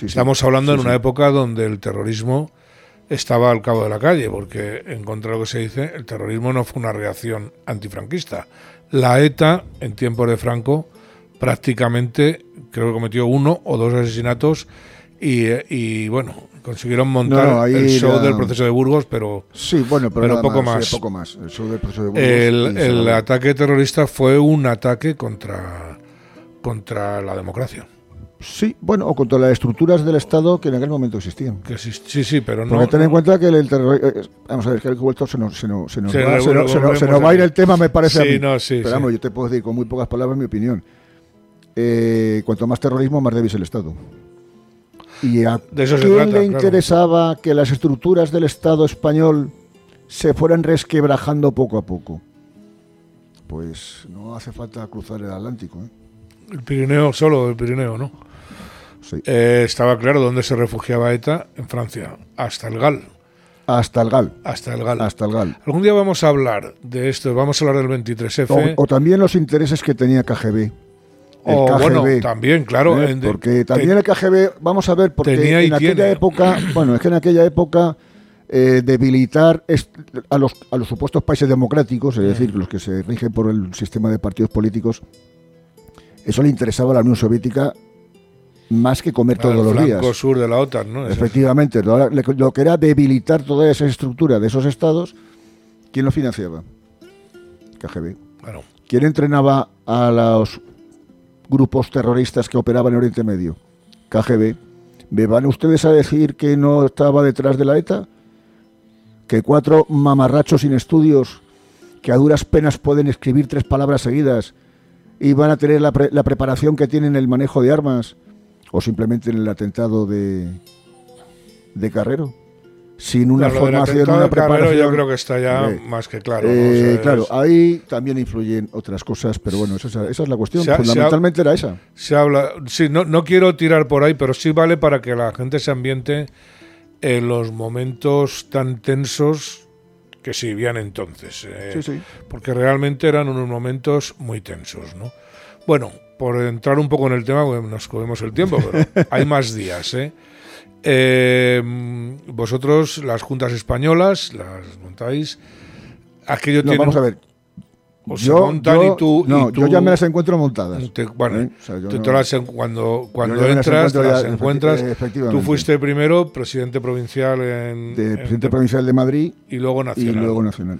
[0.01, 2.51] Estamos hablando en una época donde el terrorismo
[3.09, 6.05] estaba al cabo de la calle, porque en contra de lo que se dice, el
[6.05, 8.47] terrorismo no fue una reacción antifranquista.
[8.91, 10.89] La ETA, en tiempos de Franco,
[11.39, 14.67] prácticamente creo que cometió uno o dos asesinatos
[15.19, 20.61] y, bueno, consiguieron montar el show del proceso de Burgos, pero, sí, bueno, pero, poco,
[20.61, 21.37] más, poco más.
[22.13, 25.97] El, ataque terrorista fue un ataque contra,
[26.67, 27.87] contra la democracia.
[28.41, 31.61] Sí, bueno, o contra las estructuras del Estado que en aquel momento existían.
[31.61, 32.71] Que sí, sí, sí, pero no.
[32.71, 33.97] Porque ten en cuenta que el, terror.
[34.03, 37.07] Eh, vamos a ver, que el vuelto se nos, se nos, se nos, va, se
[37.07, 38.37] nos, va a ir el tema, me parece sí, a mí.
[38.37, 40.83] No, sí, pero vamos, yo te puedo decir con muy pocas palabras mi opinión.
[41.73, 43.93] Eh, cuanto más terrorismo, más débil es el Estado.
[45.23, 49.51] ¿Y a de eso quién se trata, le interesaba que las estructuras del Estado español
[50.07, 52.21] se fueran resquebrajando poco a poco?
[53.47, 55.79] Pues no hace falta cruzar el Atlántico.
[55.81, 56.06] ¿eh?
[56.51, 58.11] El Pirineo solo, el Pirineo, ¿no?
[59.25, 63.01] Eh, estaba claro dónde se refugiaba ETA, en Francia, hasta el Gal.
[63.65, 64.33] Hasta el Gal.
[64.43, 65.01] Hasta el Gal.
[65.01, 65.57] Hasta el Gal.
[65.65, 68.73] Algún día vamos a hablar de esto, vamos a hablar del 23F.
[68.77, 70.71] O, también los intereses que tenía KGB.
[71.43, 73.01] o bueno, también, claro.
[73.01, 73.17] ¿eh?
[73.21, 77.13] porque también el KGB, vamos a ver, porque en aquella época, bueno, es que en
[77.13, 77.97] aquella época
[78.49, 79.65] eh, debilitar
[80.29, 83.73] a los, a los supuestos países democráticos, es decir, los que se rigen por el
[83.73, 85.01] sistema de partidos políticos,
[86.27, 87.73] eso le interesaba a la Unión Soviética
[88.69, 90.03] más que comer todos los días.
[90.03, 91.07] El sur de la OTAN, ¿no?
[91.07, 95.15] Efectivamente, lo, que era debilitar toda esa estructura de esos estados,
[95.93, 96.63] ¿quién lo financiaba?
[97.79, 98.17] KGB.
[98.89, 100.59] ¿Quién entrenaba a los
[101.49, 103.55] grupos terroristas que operaban en Oriente Medio?
[104.09, 104.57] KGB.
[105.09, 108.05] ¿Me van ustedes a decir que no estaba detrás de la ETA?
[109.27, 111.41] Que cuatro mamarrachos sin estudios,
[112.01, 114.53] que a duras penas pueden escribir tres palabras seguidas
[115.19, 118.15] y van a tener la, la preparación que tienen el manejo de armas,
[118.71, 120.49] o simplemente en el atentado de,
[121.75, 122.33] de Carrero
[122.97, 124.75] sin una formación, una preparación.
[124.75, 126.47] yo creo que está ya más que claro.
[126.51, 130.65] Eh, claro, ahí también influyen otras cosas, pero bueno, esa, esa es la cuestión.
[130.65, 131.77] Fundamentalmente era esa.
[131.93, 135.31] Se habla, sí, no, no quiero tirar por ahí, pero sí vale para que la
[135.31, 136.25] gente se ambiente
[137.01, 139.66] en los momentos tan tensos
[140.21, 141.47] que se vivían entonces.
[141.49, 142.01] Eh, sí, sí.
[142.27, 145.11] Porque realmente eran unos momentos muy tensos, ¿no?
[145.65, 149.53] Bueno, por entrar un poco en el tema, nos comemos el tiempo, pero hay más
[149.53, 149.93] días.
[149.93, 150.11] ¿eh?
[150.83, 151.61] ¿eh?
[152.27, 155.39] vosotros, las juntas españolas, las montáis.
[156.25, 157.17] Aquello no, Vamos a ver.
[158.09, 159.25] O se montan y tú.
[159.27, 160.81] No, y tú, yo ya me las encuentro montadas.
[160.93, 161.49] te- bueno, ¿eh?
[161.59, 164.83] O sea, yo tú no- te las en- cuando, cuando entras, te las encuentras.
[165.31, 169.85] Tú fuiste primero presidente provincial en, de en- presidente provincial de Madrid y luego y
[169.85, 170.23] nacional.
[170.23, 170.79] luego nacional.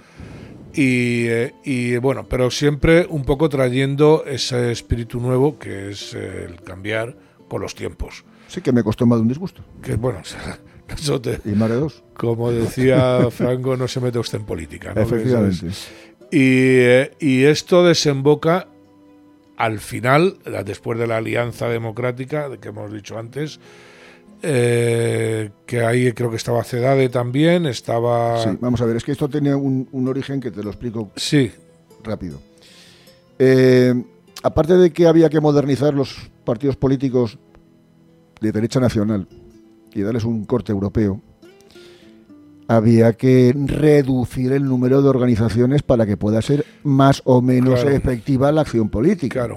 [0.74, 6.46] Y, eh, y, bueno, pero siempre un poco trayendo ese espíritu nuevo que es eh,
[6.48, 7.16] el cambiar
[7.48, 8.24] con los tiempos.
[8.46, 9.62] Sí que me costó más de un disgusto.
[9.82, 10.20] Que bueno,
[10.88, 12.04] eso te- Y más de dos.
[12.14, 14.92] como decía Franco, no se mete usted en política.
[14.94, 15.00] ¿no?
[15.00, 15.66] Efectivamente.
[16.30, 18.68] Y, eh, y esto desemboca
[19.56, 23.58] al final, después de la alianza democrática de que hemos dicho antes,
[24.42, 28.40] eh, que ahí creo que estaba Cedade también, estaba...
[28.42, 31.10] Sí, vamos a ver, es que esto tiene un, un origen que te lo explico
[31.16, 31.50] Sí,
[32.04, 32.40] rápido.
[33.40, 33.94] Eh,
[34.44, 37.38] aparte de que había que modernizar los partidos políticos
[38.40, 39.26] de derecha nacional
[39.92, 41.20] y darles un corte europeo,
[42.68, 47.96] había que reducir el número de organizaciones para que pueda ser más o menos Claro.
[47.96, 49.46] efectiva la acción política.
[49.46, 49.56] claro.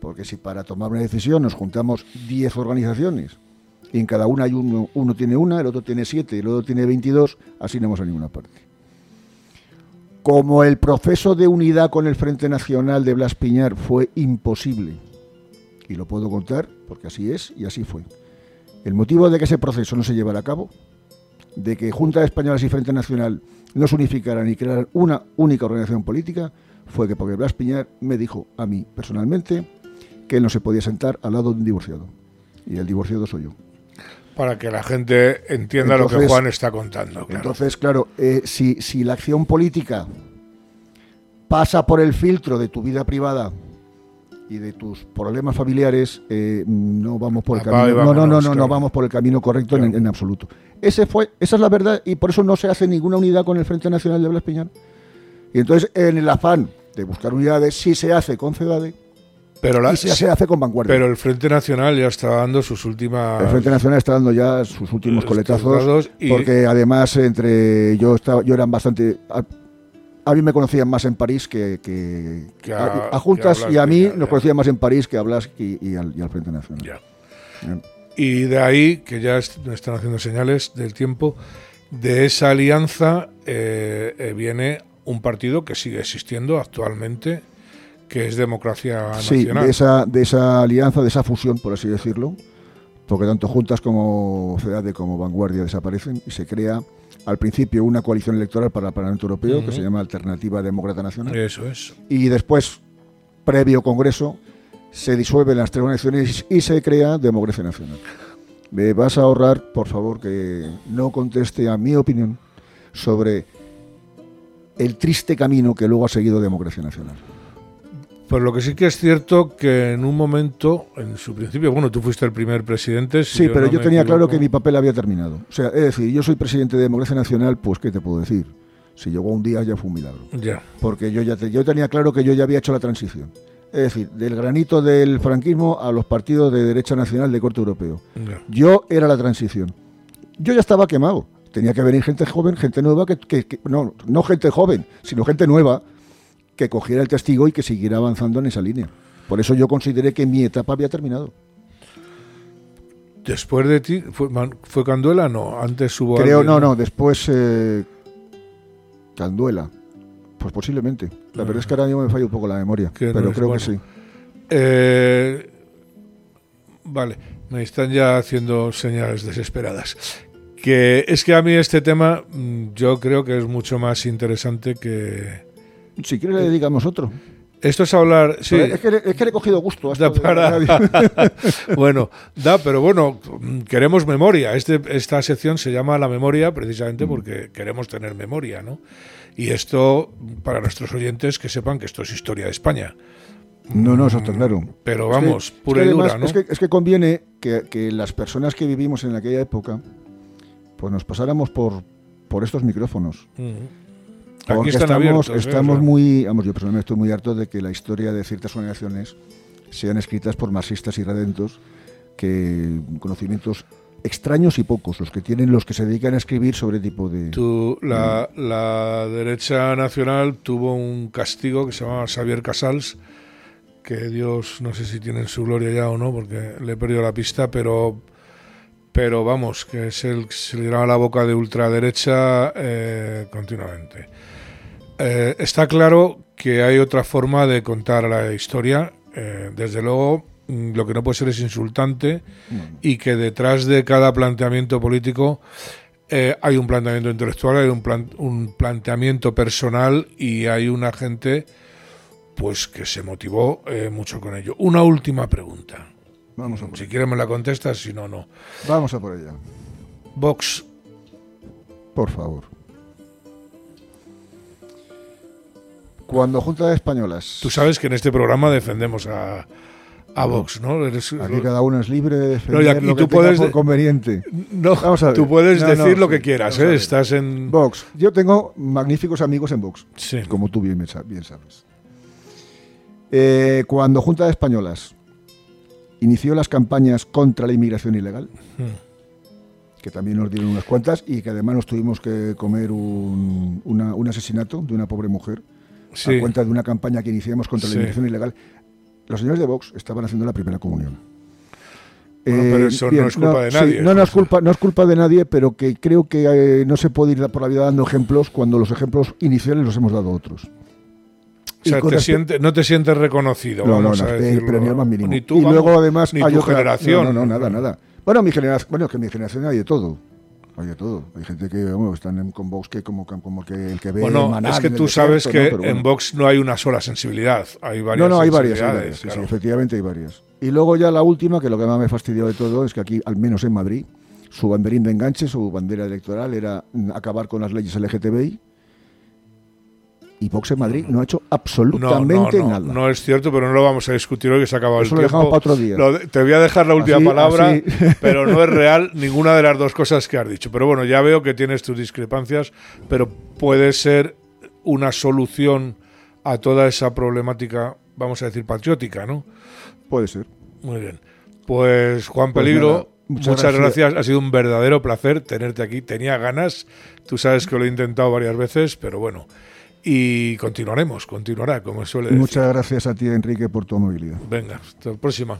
[0.00, 3.36] Porque si para tomar una decisión nos juntamos 10 organizaciones
[3.92, 6.48] y en cada una hay uno, uno tiene una, el otro tiene 7 y el
[6.48, 8.50] otro tiene 22, así no vamos a ninguna parte.
[10.22, 14.94] Como el proceso de unidad con el Frente Nacional de Blas Piñar fue imposible,
[15.88, 18.02] y lo puedo contar porque así es y así fue,
[18.84, 20.70] el motivo de que ese proceso no se llevara a cabo,
[21.56, 23.42] de que Junta de Españolas y Frente Nacional
[23.74, 26.52] no se unificaran y crearan una única organización política,
[26.86, 29.66] fue que porque Blas Piñar me dijo a mí personalmente
[30.28, 32.06] que él no se podía sentar al lado de un divorciado.
[32.66, 33.50] Y el divorciado soy yo.
[34.36, 37.26] Para que la gente entienda lo que Juan está contando.
[37.26, 37.36] Claro.
[37.36, 40.06] Entonces, claro, eh, si, si la acción política
[41.48, 43.52] pasa por el filtro de tu vida privada
[44.54, 47.82] y de tus problemas familiares, eh, no vamos por el y camino.
[47.88, 49.98] No, no, no, vámonos, no, no vamos por el camino correcto en, Claro.
[49.98, 50.48] en absoluto.
[50.80, 53.56] Ese fue, esa es la verdad y por eso no se hace ninguna unidad con
[53.56, 54.68] el Frente Nacional de Blas Piñar.
[55.54, 58.94] Y entonces, en el afán de buscar unidades, sí se hace con CEDADE
[59.60, 60.92] pero, la- y sí se hace con Vanguardia.
[60.92, 63.42] pero el Frente Nacional ya está dando sus últimas...
[63.42, 68.16] El Frente Nacional está dando ya sus últimos coletazos coletazos y- porque además entre yo
[68.16, 69.18] estaba yo eran bastante
[70.24, 73.76] a, mí me conocían más en París que, que- Que a, a- Juntas que y
[73.78, 74.30] a mí Piñar, nos ya.
[74.30, 76.84] conocían más en París que a Blas y, y al, y al Frente Nacional.
[76.84, 77.00] Ya.
[78.16, 81.34] Y de ahí, que ya est- están haciendo señales del tiempo,
[81.90, 87.42] de esa alianza eh, eh, viene un partido que sigue existiendo actualmente,
[88.08, 89.64] que es Democracia Sí, Nacional.
[89.64, 92.36] de esa, de esa alianza, de esa fusión, por así decirlo,
[93.06, 96.80] porque tanto Juntas como FEDADE como Vanguardia desaparecen y se crea
[97.26, 101.34] al principio una coalición electoral para el Parlamento Europeo que se llama Alternativa Demócrata Nacional.
[101.36, 101.94] Eso es.
[102.08, 102.80] y después,
[103.44, 104.38] previo Congreso,
[104.90, 107.98] se disuelven las tres organizaciones y se crea Democracia Nacional.
[108.70, 112.38] Me vas a ahorrar, por favor, que no conteste a mi opinión
[112.92, 113.46] sobre
[114.78, 117.16] el triste camino que luego ha seguido Democracia Nacional.
[118.28, 121.90] Pues lo que sí que es cierto que en un momento, en su principio, bueno,
[121.90, 123.24] tú fuiste el primer presidente.
[123.24, 125.34] si Sí, pero no yo tenía claro que mi papel había terminado.
[125.48, 128.46] O sea, es decir, yo soy presidente de Democracia Nacional, pues ¿qué te puedo decir?
[128.94, 130.20] Si llegó un día ya fue un milagro.
[130.32, 133.30] Ya, Porque yo ya te- yo tenía claro que yo ya había hecho la transición.
[133.72, 138.00] Es decir, del granito del franquismo a los partidos de derecha nacional de corte europeo.
[138.14, 138.42] ya.
[138.48, 139.72] Yo era la transición.
[140.38, 141.26] Yo ya estaba quemado.
[141.52, 145.22] Tenía que venir gente joven, gente nueva, que, que- que- no, no gente joven, sino
[145.24, 145.82] gente nueva
[146.56, 148.88] que cogiera el testigo y que siguiera avanzando en esa línea.
[149.28, 151.32] Por eso yo consideré que mi etapa había terminado.
[153.24, 154.28] Después de ti, ¿fue,
[154.64, 155.28] fue Canduela?
[155.28, 156.16] No, antes hubo.
[156.16, 157.84] Creo, alguien, no, no, después eh,
[159.16, 159.70] Canduela.
[160.38, 161.08] Pues posiblemente.
[161.34, 163.48] La verdad es que ahora mismo me falla un poco la memoria, no pero creo
[163.48, 163.64] bueno.
[163.64, 163.80] que sí.
[164.50, 165.50] Eh,
[166.84, 167.16] vale,
[167.48, 169.96] me están ya haciendo señales desesperadas.
[170.56, 174.74] Que es que a mí este tema mm, yo creo que es mucho más interesante
[174.74, 175.51] que...
[176.02, 177.10] Si quiere le dedicamos otro.
[177.60, 178.38] Esto es hablar...
[178.40, 180.22] Sí, Es, que, le- es que le he cogido gusto a esto da de la
[180.22, 180.50] para...
[180.50, 180.90] radio.
[181.76, 184.54] bueno, da, pero bueno, mm, queremos memoria.
[184.56, 188.80] Este, esta sección se llama La Memoria precisamente porque queremos tener memoria, ¿no?
[189.36, 192.96] Y esto, para nuestros oyentes, que sepan que esto es historia de España.
[193.72, 194.60] No, no, eso está claro.
[194.82, 196.26] Pero Es que- vamos, es que pura y además- dura, ¿no?
[196.26, 199.80] Es que, es que conviene que, que las personas que vivimos en aquella época,
[200.76, 201.84] pues nos pasáramos por,
[202.26, 203.28] por estos micrófonos.
[203.36, 203.52] Mm.
[204.44, 205.28] Aquí Porque están estamos, abiertos.
[205.30, 205.48] ¿eh?
[205.48, 209.16] estamos muy, vamos, yo personalmente estoy muy harto de que la historia de ciertas organizaciones
[209.70, 211.60] sean escritas por marxistas y redentos,
[212.16, 213.64] que conocimientos
[214.04, 217.30] extraños y pocos, los que tienen los que se dedican a escribir sobre tipo de...
[217.30, 222.98] Tú, la, la derecha nacional tuvo un castigo que se llamaba Xavier Casals,
[223.84, 226.76] que Dios no sé si tiene en su gloria ya o no, porque le he
[226.76, 228.02] perdido la pista, pero,
[228.90, 234.08] pero vamos, que es el que se le llenaba la boca de ultraderecha eh, continuamente.
[235.04, 238.92] Eh, está claro que hay otra forma de contar la historia.
[239.14, 242.22] Eh, desde luego, mm, lo que no puede ser es insultante
[242.80, 245.40] y que detrás de cada planteamiento político
[246.08, 251.46] eh, hay un planteamiento intelectual, hay un, plan- un planteamiento personal y hay una gente
[252.36, 254.54] pues que se motivó mucho con ello.
[254.58, 255.88] Una última pregunta.
[256.36, 258.26] Vamos a por Si quieres me la contestas, si no, no.
[258.68, 259.32] Vamos a por ella.
[260.16, 260.64] Vox,
[261.94, 262.44] Por favor.
[266.12, 267.38] Cuando Junta de Españolas.
[267.42, 269.46] tú sabes que en este programa defendemos a,
[270.14, 270.84] a Vox, ¿no?
[270.86, 273.38] Eres- Aquí cada uno es libre de defender No, y aquí lo que tú puedes
[273.40, 274.22] por conveniente.
[274.52, 275.14] no, Vamos a ver.
[275.14, 276.74] tú puedes No, decir no, lo que quieras, ¿eh?
[276.74, 277.50] Estás en...
[277.50, 277.86] Vox.
[277.94, 280.20] Yo tengo magníficos amigos en Vox, Sí.
[280.28, 281.64] como tú bien, sabes.
[283.10, 284.94] Eh, cuando Junta de Españolas
[286.00, 289.80] inició las campañas contra la inmigración ilegal, Mm.
[289.82, 293.94] que también nos dieron unas cuantas y que además nos tuvimos que comer un, una-
[293.94, 295.42] un asesinato de una pobre mujer
[295.94, 296.16] Sí.
[296.16, 298.34] a cuenta de una campaña que iniciamos contra la inmigración ilegal.
[299.08, 300.96] Los señores de Vox estaban haciendo la primera comunión.
[302.24, 304.50] Eh, Bueno, pero eso no es culpa de sí, nadie, no, no es culpa, no
[304.52, 307.48] es culpa de nadie, pero que creo que eh, no se puede ir por la
[307.48, 310.44] vida dando ejemplos cuando los ejemplos iniciales los hemos dado otros.
[311.64, 314.46] O sea, te siente- no te sientes reconocido, No, no, vamos no, a eh, decirlo.
[314.46, 315.08] pero ni el más mínimo.
[315.10, 317.04] Ni tú, y vamos, luego además ni hay tu otra- generación.
[317.06, 317.78] No, no, no, nada, nada.
[318.04, 319.98] Bueno, mi generación, bueno, que mi generación hay de todo.
[320.56, 321.04] Hay de todo.
[321.16, 324.02] Hay gente que bueno, están en- con Vox que como, como que el que ve
[324.02, 325.44] Bueno, es que tú sabes que ¿no?
[325.44, 325.72] Pero bueno.
[325.72, 328.96] en Vox no hay una sola sensibilidad, hay varias No, no, hay varias, hay varias.
[328.96, 329.22] Sí, sí, claro.
[329.22, 330.22] efectivamente hay varias.
[330.40, 332.80] Y luego ya la última, que lo que más me fastidió de todo es que
[332.80, 333.86] aquí, al menos en Madrid,
[334.28, 338.38] su banderín de enganche, su bandera electoral era mm, acabar con las leyes LGTBI.
[340.22, 342.72] Y Vox en Madrid no ha hecho No, absolutamente no, no, nada.
[342.72, 344.94] no es cierto, pero no lo vamos a discutir hoy que se ha acabado Eso
[344.94, 345.18] el lo tiempo.
[345.18, 345.76] dejamos para otro día.
[345.76, 347.64] Lo de- te voy a dejar la última Así- palabra, así.
[348.00, 350.50] pero no es real ninguna de las dos cosas que has dicho.
[350.52, 352.52] Pero bueno, ya veo que tienes tus discrepancias,
[352.88, 354.14] pero puede ser
[354.64, 355.76] una solución
[356.24, 359.24] a toda esa problemática, vamos a decir, patriótica, ¿no?
[359.88, 360.26] Puede ser.
[360.62, 361.00] Muy bien.
[361.46, 363.76] Pues Juan Pues Peligro, nada, muchas, muchas gracias.
[363.92, 363.94] gracias.
[364.00, 365.82] Ha sido un verdadero placer tenerte aquí.
[365.82, 366.68] Tenía ganas.
[367.08, 369.26] Tú sabes que lo he intentado varias veces, pero bueno.
[369.84, 372.20] Y continuaremos, continuará, como suele decir.
[372.20, 374.18] Muchas gracias a ti, Enrique, por tu amabilidad.
[374.30, 375.38] Venga, hasta la próxima.